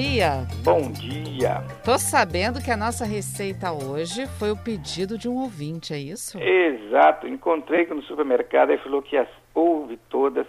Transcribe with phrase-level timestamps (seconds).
[0.00, 0.46] Dia.
[0.62, 1.62] Bom dia.
[1.84, 6.38] Tô sabendo que a nossa receita hoje foi o pedido de um ouvinte, é isso?
[6.38, 7.26] Exato.
[7.26, 10.46] Encontrei no supermercado e falou que as ouve todas,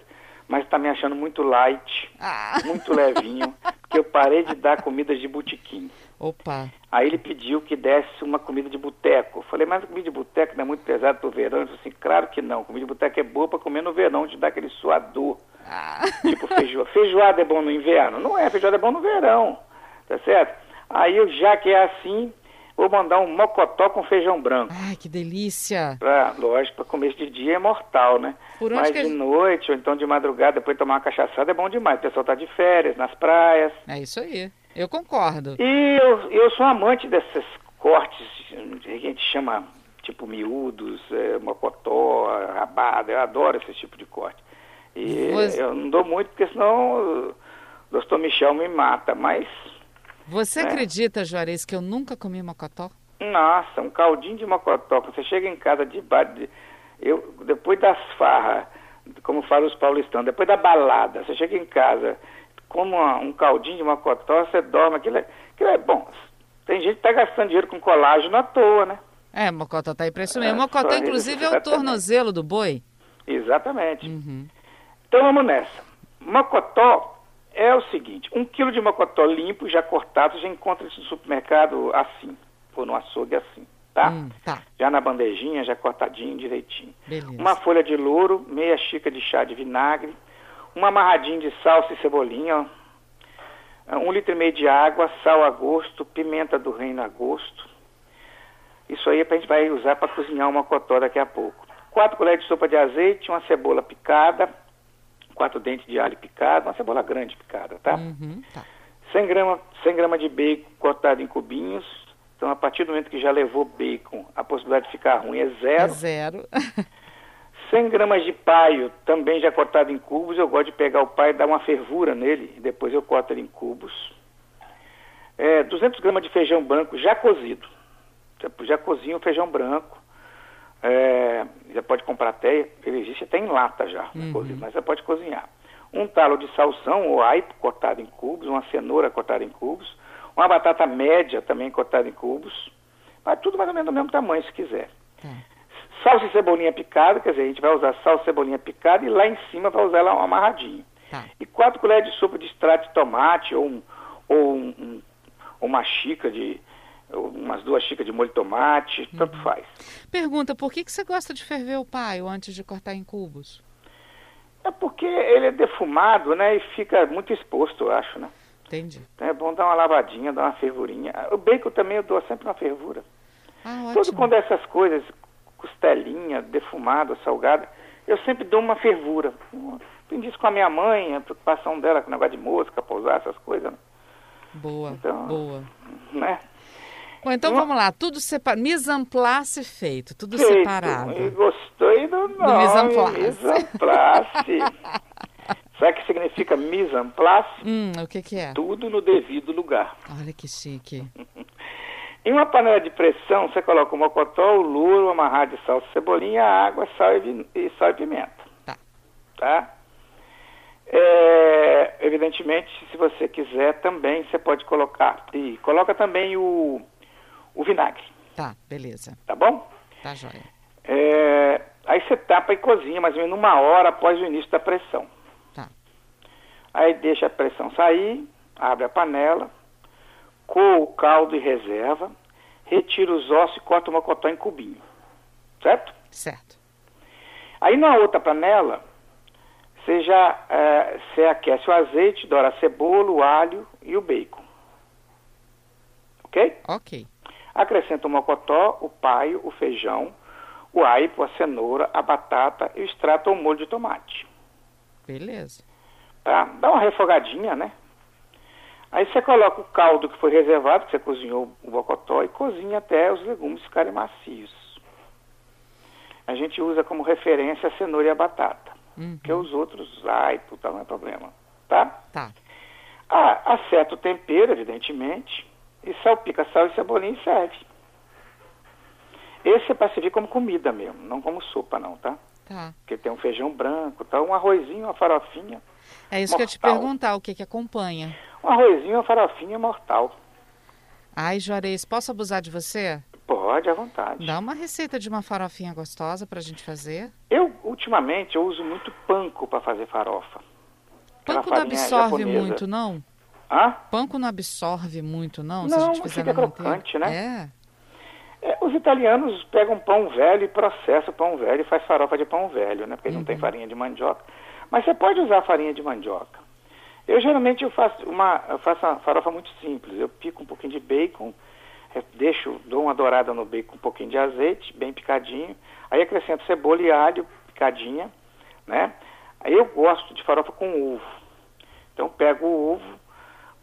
[0.48, 2.60] mas está me achando muito light, Ah.
[2.64, 5.90] muito levinho, porque eu parei de dar comidas de botequim.
[6.20, 6.70] Opa.
[6.92, 9.44] Aí ele pediu que desse uma comida de boteco.
[9.50, 11.60] Falei, mas comida de boteco não é muito pesada pro verão?
[11.60, 12.64] Ele falou assim, claro que não.
[12.64, 15.38] Comida de boteco é boa para comer no verão, te dá aquele suador.
[15.70, 16.02] Ah.
[16.28, 16.90] Tipo feijoada.
[16.92, 18.20] Feijoada é bom no inverno?
[18.20, 19.60] Não é, feijoada é bom no verão.
[20.08, 20.58] Tá certo?
[20.90, 22.34] Aí já que é assim,
[22.76, 24.74] vou mandar um mocotó com feijão branco.
[24.88, 25.98] Ai, que delícia.
[26.00, 28.34] Pra, lógico, para começo de dia é mortal, né?
[28.58, 31.52] Por onde Mas que de noite, ou então de madrugada, depois de tomar uma cachaçada,
[31.52, 32.00] é bom demais.
[32.00, 33.72] O pessoal tá de férias, nas praias.
[33.88, 34.52] É isso aí.
[34.76, 35.56] Eu concordo.
[35.60, 37.46] E eu, eu sou amante desses
[37.78, 38.28] cortes
[38.82, 39.64] que a gente chama,
[40.04, 43.12] tipo, miúdos, é, mocotó, rabada.
[43.12, 44.42] Eu adoro esse tipo de corte.
[44.96, 47.36] E Você- eu não dou muito, porque senão o
[47.92, 49.14] doutor Michel me mata.
[49.16, 49.48] Mas,
[50.28, 50.64] Você É.
[50.64, 52.92] acredita, Juarez, que eu nunca comi mocotó?
[53.20, 55.02] nossa, um caldinho de mocotó.
[55.02, 56.04] Você chega em casa de,
[57.02, 58.66] eu Depois das farras,
[59.24, 62.16] como falam os paulistanos, depois da balada, você chega em casa,
[62.68, 64.98] como uma- um caldinho de mocotó, você dorme.
[64.98, 65.26] Aquilo é,
[65.56, 66.08] aquilo é bom.
[66.68, 69.00] Tem gente que tá gastando dinheiro com colágeno à toa, né?
[69.34, 70.56] É, mocotó tá aí pra isso mesmo.
[70.58, 72.84] É, mocotó, inclusive, é o tornozelo do boi.
[73.26, 74.08] Exatamente.
[74.08, 74.48] Uhum.
[75.10, 75.84] Então vamos nessa.
[76.22, 77.20] Mocotó
[77.54, 81.92] é o seguinte: um quilo de mocotó limpo, já cortado, já encontra isso no supermercado
[81.94, 82.38] assim,
[82.76, 84.10] ou no açougue assim, tá?
[84.10, 86.94] Hum, tá, Já na bandejinha, já cortadinho direitinho.
[87.08, 87.32] beleza.
[87.32, 90.16] Uma folha de louro, meia xícara de chá de vinagre,
[90.76, 92.70] uma amarradinha de salsa e cebolinha,
[93.92, 97.68] ó, um litro e meio de água, sal a gosto, pimenta do reino a gosto.
[98.88, 101.68] Isso aí é pra gente vai usar para cozinhar o mocotó daqui a pouco.
[101.92, 104.50] Quatro colheres de sopa de azeite, uma cebola picada,
[105.40, 107.96] quatro dentes de alho picado, uma cebola grande picada, tá?
[107.96, 108.62] Uhum, tá.
[109.14, 111.86] 100 gramas, 100 gramas de bacon cortado em cubinhos.
[112.36, 115.44] Então, a partir do momento que já levou bacon, a possibilidade de ficar ruim é
[115.44, 115.92] É zero.
[115.96, 116.50] zero.
[117.70, 120.38] 100 gramas de paio, também já cortado em cubos.
[120.38, 123.32] Eu gosto de pegar o paio e dar uma fervura nele, e depois eu corto
[123.32, 123.94] ele em cubos.
[125.38, 127.66] É, 200 gramas de feijão branco já cozido.
[128.64, 129.98] Já, cozinha o feijão branco.
[130.82, 134.58] É, já pode comprar até, ele existe até em lata já, né, Uhum.
[134.60, 135.48] mas você pode cozinhar.
[135.92, 139.98] Um talo de salsão ou aipo cortado em cubos, uma cenoura cortada em cubos,
[140.38, 142.72] uma batata média também cortada em cubos.
[143.26, 144.90] Mas tudo mais ou menos do mesmo tamanho, se quiser.
[145.22, 145.30] Tá.
[146.04, 149.10] Salsa e cebolinha picada, quer dizer, a gente vai usar salsa e cebolinha picada e
[149.10, 150.86] lá em cima vai usar ela amarradinho.
[151.12, 151.26] Tá.
[151.40, 153.82] E quatro colheres de sopa de extrato de tomate ou, um,
[154.30, 155.02] ou um- um-
[155.60, 156.62] uma xícara de.
[157.14, 159.66] Umas duas xícaras de molho de tomate, tanto faz.
[160.12, 163.62] Pergunta, por que, que você gosta de ferver o paio antes de cortar em cubos?
[164.64, 166.58] É porque ele é defumado, né?
[166.58, 168.30] E fica muito exposto, eu acho, né?
[168.68, 169.02] Entendi.
[169.16, 171.12] Então é bom dar uma lavadinha, dar uma fervurinha.
[171.32, 173.04] O bacon também eu dou sempre uma fervura.
[173.66, 175.04] Ah, Todo quando é essas coisas,
[175.58, 177.68] costelinha, defumada, salgada,
[178.08, 179.34] eu sempre dou uma fervura.
[180.06, 183.18] Aprendi isso com a minha mãe, a preocupação dela com o negócio de mosca, pousar,
[183.18, 183.74] essas coisas,
[184.54, 185.64] Boa, Então- boa.
[186.12, 186.40] né?
[187.24, 188.62] Bom, então Uma- vamos lá, tudo separado.
[188.62, 190.54] Mise en place feito, tudo Feito.
[190.54, 191.12] separado.
[191.12, 193.20] E gostei do nome, mise en place.
[193.20, 194.60] mise en place.
[195.80, 197.50] Sabe o que significa mise en place?
[197.66, 198.54] Hum, o que que é?
[198.54, 199.96] Tudo no devido lugar.
[200.20, 201.04] Olha que chique.
[202.26, 206.44] Em uma panela de pressão, você coloca o mocotó, o louro, amarrado de salsa, cebolinha,
[206.44, 208.30] água, sal e, e sal e pimenta.
[208.66, 208.78] Tá.
[209.38, 209.74] Tá?
[210.86, 215.26] É, evidentemente, se você quiser também, você pode colocar.
[215.34, 216.82] E coloca também o,
[217.60, 218.02] o vinagre,
[218.36, 219.18] Tá, beleza.
[219.26, 219.70] tá bom?
[220.02, 220.44] Tá jóia.
[220.86, 224.60] É, aí você tapa e cozinha mais ou menos uma hora após o início da
[224.60, 225.06] pressão.
[225.54, 225.68] Tá.
[226.74, 228.26] Aí deixa a pressão sair,
[228.56, 229.52] abre a panela,
[230.48, 232.10] coa o caldo e reserva,
[232.66, 234.82] retira os ossos e corta o mocotó em cubinho.
[235.62, 235.94] Certo?
[236.10, 236.58] Certo.
[237.60, 238.82] Aí na outra panela,
[239.84, 244.44] você já eh, você aquece o azeite, doura a cebola, o alho e o bacon.
[246.24, 246.58] Ok?
[246.68, 247.08] Ok.
[247.54, 250.14] Acrescenta o mocotó, o paio, o feijão,
[250.74, 254.28] o aipo, a cenoura, a batata e o extrato ou molho de tomate.
[255.06, 255.64] Beleza.
[256.24, 256.46] Tá?
[256.60, 257.72] Dá uma refogadinha, né?
[258.92, 262.80] Aí você coloca o caldo que foi reservado, que você cozinhou o mocotó, e cozinha
[262.80, 264.52] até os legumes ficarem macios.
[266.26, 268.72] a gente usa como referência a cenoura e a batata.
[268.98, 269.18] Uhum.
[269.18, 271.34] Porque os outros, ai, puta, não é problema.
[271.68, 271.86] Tá?
[272.12, 272.32] Tá.
[273.10, 275.48] Ah, acerta o tempero, evidentemente,
[275.84, 277.56] e salpica sal e cebolinha e serve.
[279.44, 282.18] Esse é para servir como comida mesmo, não como sopa não, tá?
[282.46, 282.74] Tá.
[282.80, 284.22] Porque tem um feijão branco, tá?
[284.22, 285.62] um arrozinho, uma farofinha.
[286.12, 286.80] É isso que eu te Mortal.
[286.80, 288.16] perguntar, o que que acompanha?
[288.44, 290.16] Um arrozinho, uma farofinha mortal.
[291.16, 293.02] Ai, Juarez, posso abusar de você?
[293.28, 294.26] Pode, à vontade.
[294.26, 297.12] Dá uma receita de uma farofinha gostosa pra gente fazer.
[297.30, 300.40] Eu, ultimamente, eu uso muito panko para fazer farofa.
[301.26, 302.42] Panko não absorve japonesa.
[302.42, 303.04] muito, não?
[303.52, 303.76] Hã?
[303.90, 305.68] Panko não absorve muito, não?
[305.68, 307.16] se a Não, gente fizer fica crocante, né?
[307.16, 307.50] É.
[308.42, 312.48] É, os italianos pegam pão velho e processam pão velho e faz farofa de pão
[312.50, 312.96] velho, né?
[312.96, 313.42] Porque não tem Uhum.
[313.42, 314.24] farinha de mandioca.
[314.72, 316.40] Mas você pode usar farinha de mandioca.
[317.08, 320.00] Eu geralmente eu faço uma, eu faço uma farofa muito simples.
[320.00, 321.34] Eu pico um pouquinho de bacon,
[321.96, 325.56] eh, deixo, dou uma dourada no bacon, um pouquinho de azeite, bem picadinho.
[325.90, 328.10] Aí acrescento cebola e alho picadinha,
[328.68, 328.94] né?
[329.42, 331.04] Aí eu gosto de farofa com ovo.
[331.94, 333.00] Então eu pego o ovo,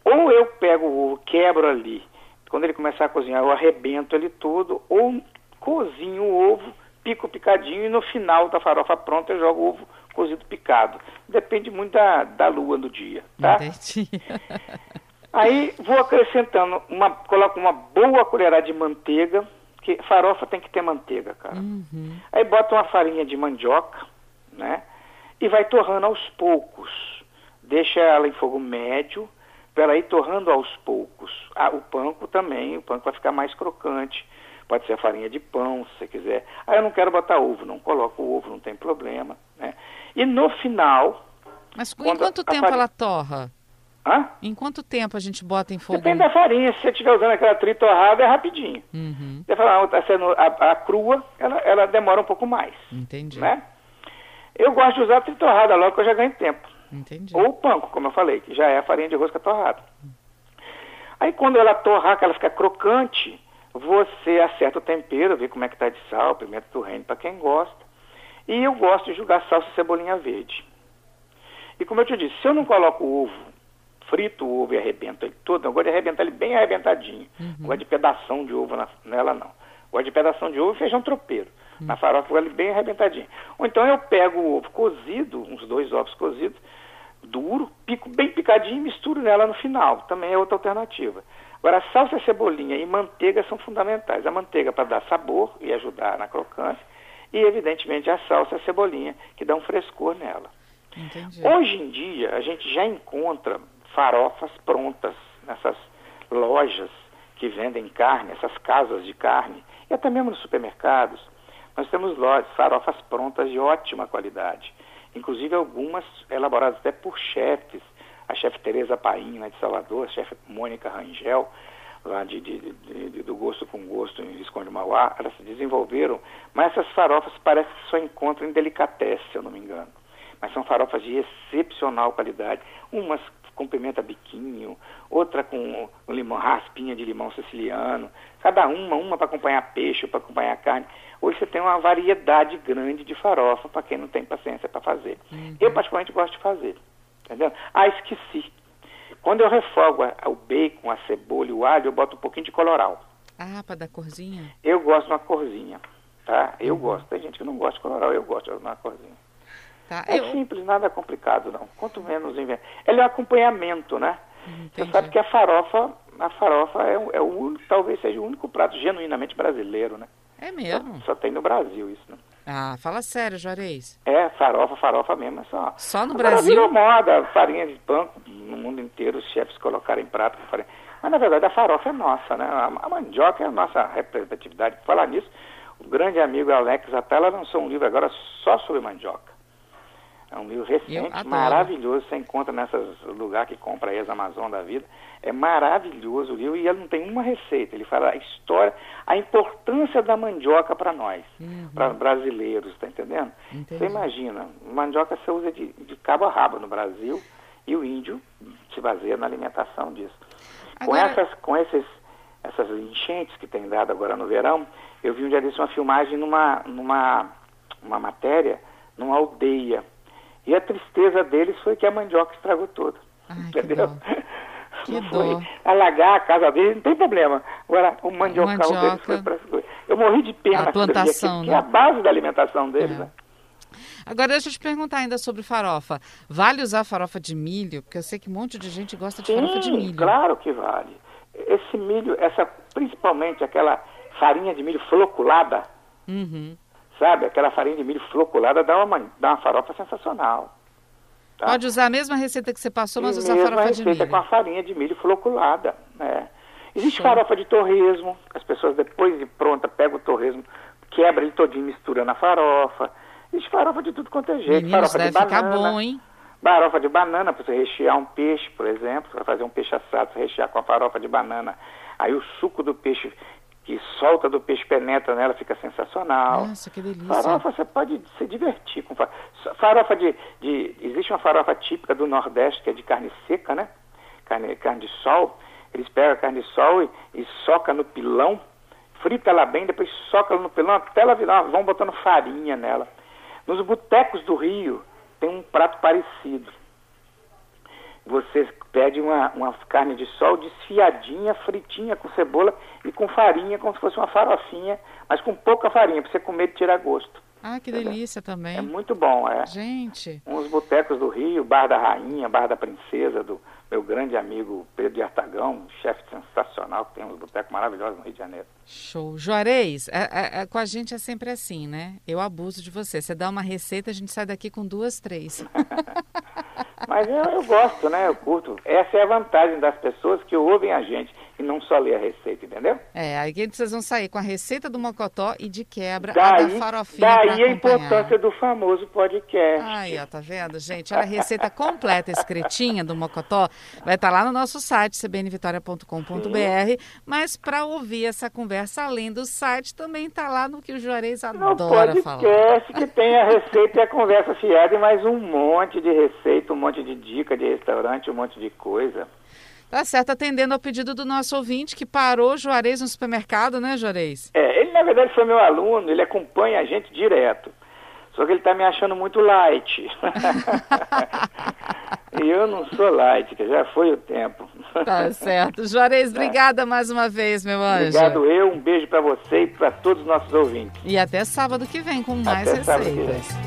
[0.07, 2.03] ou eu pego o ovo, quebro ali.
[2.49, 5.21] Quando ele começar a cozinhar, eu arrebento ele todo, ou
[5.59, 6.73] cozinho o ovo,
[7.03, 9.87] pico picadinho e no final da farofa pronta eu jogo o ovo
[10.17, 10.99] cozido picado.
[11.29, 13.55] Depende muito da, da lua do dia, tá?
[13.55, 14.09] Entendi.
[15.31, 19.47] Aí vou acrescentando, uma, coloco uma boa colherada de manteiga,
[19.83, 21.57] que farofa tem que ter manteiga, cara.
[21.57, 22.17] Uhum.
[22.31, 23.99] Aí bota uma farinha de mandioca,
[24.51, 24.81] né?
[25.39, 26.89] E vai torrando aos poucos.
[27.61, 29.29] Deixa ela em fogo médio,
[29.77, 31.31] para ela ir torrando aos poucos.
[31.55, 34.25] Ah, o panko também, o panko vai ficar mais crocante.
[34.67, 36.43] Pode ser a farinha de pão, se você quiser.
[36.65, 39.75] Ah, eu não quero botar ovo, não coloco o ovo, não tem problema, né?
[40.15, 41.23] E no final,
[41.75, 43.51] Mas em quanto tempo farinha- ela torra?
[44.03, 44.27] hã?
[44.41, 45.99] Em quanto tempo a gente bota em fogo?
[45.99, 46.73] Depende da farinha.
[46.73, 48.81] Se você estiver usando aquela tritorrada, é rapidinho.
[48.91, 49.43] Uhum.
[49.45, 53.39] Você fala, a, cenoura- a- a crua, ela, ela demora um pouco mais, Entendi.
[53.39, 53.61] né?
[54.57, 56.67] Eu gosto de usar a tritorrada logo que eu já ganho tempo.
[56.91, 57.35] Entendi.
[57.35, 59.81] Ou o panko, como eu falei, que já é a farinha de rosca torrada.
[61.19, 63.39] Aí quando ela torrar, que ela fica crocante,
[63.73, 67.15] você acerta o tempero, vê como é que tá de sal, pimenta do reino para
[67.15, 67.85] quem gosta.
[68.47, 70.63] E eu gosto de jogar salsa e cebolinha verde.
[71.79, 73.33] E como eu te disse, se eu não coloco o ovo,
[74.09, 77.27] frito o ovo e arrebento ele todo, eu gosto de arrebentar ele bem arrebentadinho.
[77.39, 77.55] Uhum.
[77.59, 79.51] Não gosto de pedação de ovo na- nela, não.
[79.91, 81.47] Gosto de pedação de ovo e feijão tropeiro.
[81.81, 83.27] Na farofa ele bem arrebentadinho.
[83.57, 86.57] Ou então eu pego o ovo cozido, uns dois ovos cozidos,
[87.23, 90.01] duro, pico bem picadinho e misturo nela no final.
[90.03, 91.23] Também é outra alternativa.
[91.59, 94.25] Agora, salsa, cebolinha e manteiga são fundamentais.
[94.25, 96.85] A manteiga para dar sabor e ajudar na crocância,
[97.33, 100.49] e evidentemente a salsa e a cebolinha, que dá um frescor nela.
[100.95, 101.45] Entendi.
[101.45, 103.59] Hoje em dia, a gente já encontra
[103.93, 105.13] farofas prontas
[105.45, 105.75] nessas
[106.31, 106.89] lojas
[107.35, 111.19] que vendem carne, essas casas de carne, e até mesmo nos supermercados.
[111.77, 114.73] Nós temos lojas, farofas prontas de ótima qualidade.
[115.15, 117.81] Inclusive algumas elaboradas até por chefes.
[118.27, 121.47] A chefe Tereza Paim, lá de Salvador, a chefe Mônica Rangel,
[122.03, 126.19] lá de, de- de- de- do Gosto com Gosto, em Visconde Mauá, elas se desenvolveram,
[126.53, 129.87] mas essas farofas parece que só encontram em delicatesse, se eu não me engano.
[130.41, 131.15] Mas são farofas de
[131.53, 132.61] excepcional qualidade.
[132.91, 133.21] Umas
[133.57, 134.77] com pimenta biquinho,
[135.09, 138.09] outra com limão, raspinha de limão siciliano.
[138.41, 140.85] Cada uma, uma para acompanhar peixe, para acompanhar carne.
[141.19, 145.17] Hoje você tem uma variedade grande de farofa para quem não tem paciência para fazer.
[145.59, 146.77] Eu particularmente gosto de fazer.
[147.25, 147.51] Entendeu?
[147.73, 148.53] Ah, esqueci.
[149.21, 152.45] Quando eu refogo a- o bacon, a cebola e o alho, eu boto um pouquinho
[152.45, 153.03] de coloral.
[153.37, 154.43] Ah, pra dar corzinha?
[154.63, 155.81] Eu gosto de uma corzinha,
[156.25, 156.53] tá?
[156.59, 157.07] Eu gosto.
[157.07, 159.17] Tem gente que não gosta de coloral, eu gosto de uma corzinha.
[159.89, 160.03] Tá.
[160.07, 160.31] É Eu...
[160.31, 161.67] simples, nada complicado não.
[161.77, 162.61] Quanto menos inventa.
[162.85, 164.17] Ele é um acompanhamento, né?
[164.45, 164.91] Você Entendi.
[164.91, 168.47] sabe que a farofa, a farofa é, o- é o único, talvez seja o único
[168.47, 170.07] prato genuinamente brasileiro, né?
[170.39, 171.01] É Só, mesmo?
[171.01, 172.17] só tem no Brasil isso, né?
[172.45, 173.99] Ah, fala sério, Juarez.
[174.05, 175.73] É, farofa, farofa mesmo, é só.
[175.77, 176.53] Só no Agora Brasil?
[176.53, 180.67] virou moda, farinha de pão, no mundo inteiro, os chefes colocarem prato com farinha.
[181.03, 182.45] Mas na verdade a farofa é nossa, né?
[182.45, 184.77] A, a mandioca é a nossa representatividade.
[184.77, 185.29] Por falar nisso,
[185.79, 188.09] o grande amigo Alex Atala lançou um livro agora
[188.43, 189.35] só sobre mandioca.
[190.29, 192.05] É um livro recente, maravilhoso.
[192.09, 194.83] Você encontra nesses lugares que compra aí as Amazon da vida.
[195.23, 197.75] É maravilhoso o livro e ele não tem uma receita.
[197.75, 198.73] Ele fala a história,
[199.05, 201.69] a importância da mandioca para nós, Uhum.
[201.73, 203.31] para brasileiros, tá entendendo?
[203.53, 203.77] Entendi.
[203.79, 207.21] Você imagina, mandioca você usa de, de cabo a rabo no Brasil
[207.65, 208.21] e o índio
[208.73, 210.13] se baseia na alimentação disso.
[210.85, 211.85] Com, Agora- essas, com esses,
[212.43, 214.67] essas enchentes que tem dado agora no verão,
[215.01, 217.31] eu vi um dia desse uma filmagem numa, numa
[217.81, 218.59] uma matéria,
[218.97, 219.83] numa aldeia.
[220.47, 222.97] E a tristeza deles foi que a mandioca estragou toda.
[223.27, 223.91] Ai, que entendeu?
[224.85, 225.41] que não foi dó.
[225.65, 227.43] alagar a casa dele, não tem problema.
[227.67, 228.81] Agora, o mandiocal mandioca.
[228.81, 229.37] deles foi para
[229.89, 230.69] Eu morri de pena.
[230.69, 231.51] A plantação, que, né?
[231.51, 232.99] que é a base da alimentação deles, é.
[232.99, 233.11] né?
[234.05, 235.99] Agora, deixa eu te perguntar ainda sobre farofa.
[236.29, 237.83] Vale usar farofa de milho?
[237.83, 239.97] Porque eu sei que um monte de gente gosta de Sim, farofa de milho.
[239.97, 240.95] claro que vale.
[241.33, 243.83] Esse milho, essa, principalmente aquela
[244.17, 245.63] farinha de milho floculada,
[246.07, 246.57] uhum.
[246.99, 247.25] Sabe?
[247.25, 250.57] Aquela farinha de milho floculada dá uma, dá uma farofa sensacional.
[251.37, 251.45] Tá?
[251.45, 253.89] Pode usar a mesma receita que você passou, mas usar farofa de milho.
[253.91, 256.29] receita com a farinha de milho floculada, né?
[256.75, 257.03] Existe Sim.
[257.03, 260.43] farofa de torresmo, as pessoas depois de pronta pegam o torresmo,
[260.91, 262.91] quebra ele todinho, mistura na farofa.
[263.33, 264.49] Existe farofa de tudo quanto é jeito.
[264.49, 265.71] Meninos, farofa deve de ficar banana.
[265.71, 266.01] bom, hein?
[266.43, 270.13] Farofa de banana, para você rechear um peixe, por exemplo, para fazer um peixe assado,
[270.13, 271.57] você rechear com a farofa de banana.
[271.99, 273.11] Aí o suco do peixe
[273.67, 276.47] que solta do peixe penetra nela, fica sensacional.
[276.47, 277.21] Nossa, que delícia.
[277.21, 279.13] Farofa, você pode se divertir com farofa.
[279.55, 283.67] Farofa de, de, Existe uma farofa típica do Nordeste, que é de carne seca, né?
[284.23, 285.37] Carne, carne de sol.
[285.73, 288.39] Eles pegam a carne de sol e, e soca no pilão,
[289.01, 292.87] frita ela bem, depois soca ela no pilão até ela virar, vão botando farinha nela.
[293.45, 294.81] Nos botecos do Rio
[295.19, 296.49] tem um prato parecido
[298.07, 302.53] você pede uma, uma carne de sol desfiadinha, fritinha com cebola
[302.85, 306.45] e com farinha, como se fosse uma farofinha, mas com pouca farinha, para você comer
[306.45, 307.21] e tirar gosto.
[307.41, 308.57] Ah, que delícia também.
[308.57, 309.45] É muito bom, é.
[309.45, 310.21] Gente.
[310.25, 314.93] Uns botecos do Rio, Bar da Rainha, Bar da Princesa, do meu grande amigo Pedro
[314.93, 318.45] de Artagão, um chefe sensacional, que tem uns botecos maravilhosos no Rio de Janeiro.
[318.65, 319.17] Show.
[319.17, 321.97] Juarez, é, é, é, com a gente é sempre assim, né?
[322.07, 323.01] Eu abuso de você.
[323.01, 325.45] Você dá uma receita, a gente sai daqui com duas, três.
[326.85, 328.07] Mas eu, eu, gosto, né?
[328.07, 328.55] Eu curto.
[328.63, 331.99] Essa é a vantagem das pessoas que ouvem a gente e não só lê a
[331.99, 332.79] receita, entendeu?
[332.93, 336.47] É, aí vocês vão sair com a receita do mocotó e de quebra daí, a
[336.47, 339.61] da farofinha Daí a importância do famoso podcast.
[339.63, 340.93] Aí, ó, tá vendo, gente?
[340.93, 343.47] Olha a receita completa escritinha do mocotó.
[343.85, 346.81] Vai estar tá lá no nosso site, cbnvitoria.com.br.
[347.05, 351.23] Mas para ouvir essa conversa além do site, também tá lá no que o Juarez
[351.23, 352.79] adora no podcast, falar.
[352.79, 356.55] que tem a receita e a conversa fiada e mais um monte de receita, um
[356.55, 359.07] monte de dica de restaurante, um monte de coisa.
[359.69, 364.31] Tá certo, atendendo ao pedido do nosso ouvinte que parou Juarez no supermercado, né, Juarez?
[364.33, 367.51] É, ele na verdade foi meu aluno, ele acompanha a gente direto.
[368.17, 369.87] Só que ele está me achando muito light.
[372.19, 374.49] e eu não sou light, que já foi o tempo.
[374.83, 375.67] Tá certo.
[375.67, 376.19] Juarez, tá.
[376.19, 377.89] obrigada mais uma vez, meu anjo.
[377.89, 380.81] Obrigado eu, um beijo para você e para todos os nossos ouvintes.
[380.83, 383.46] E até sábado que vem com mais até receitas.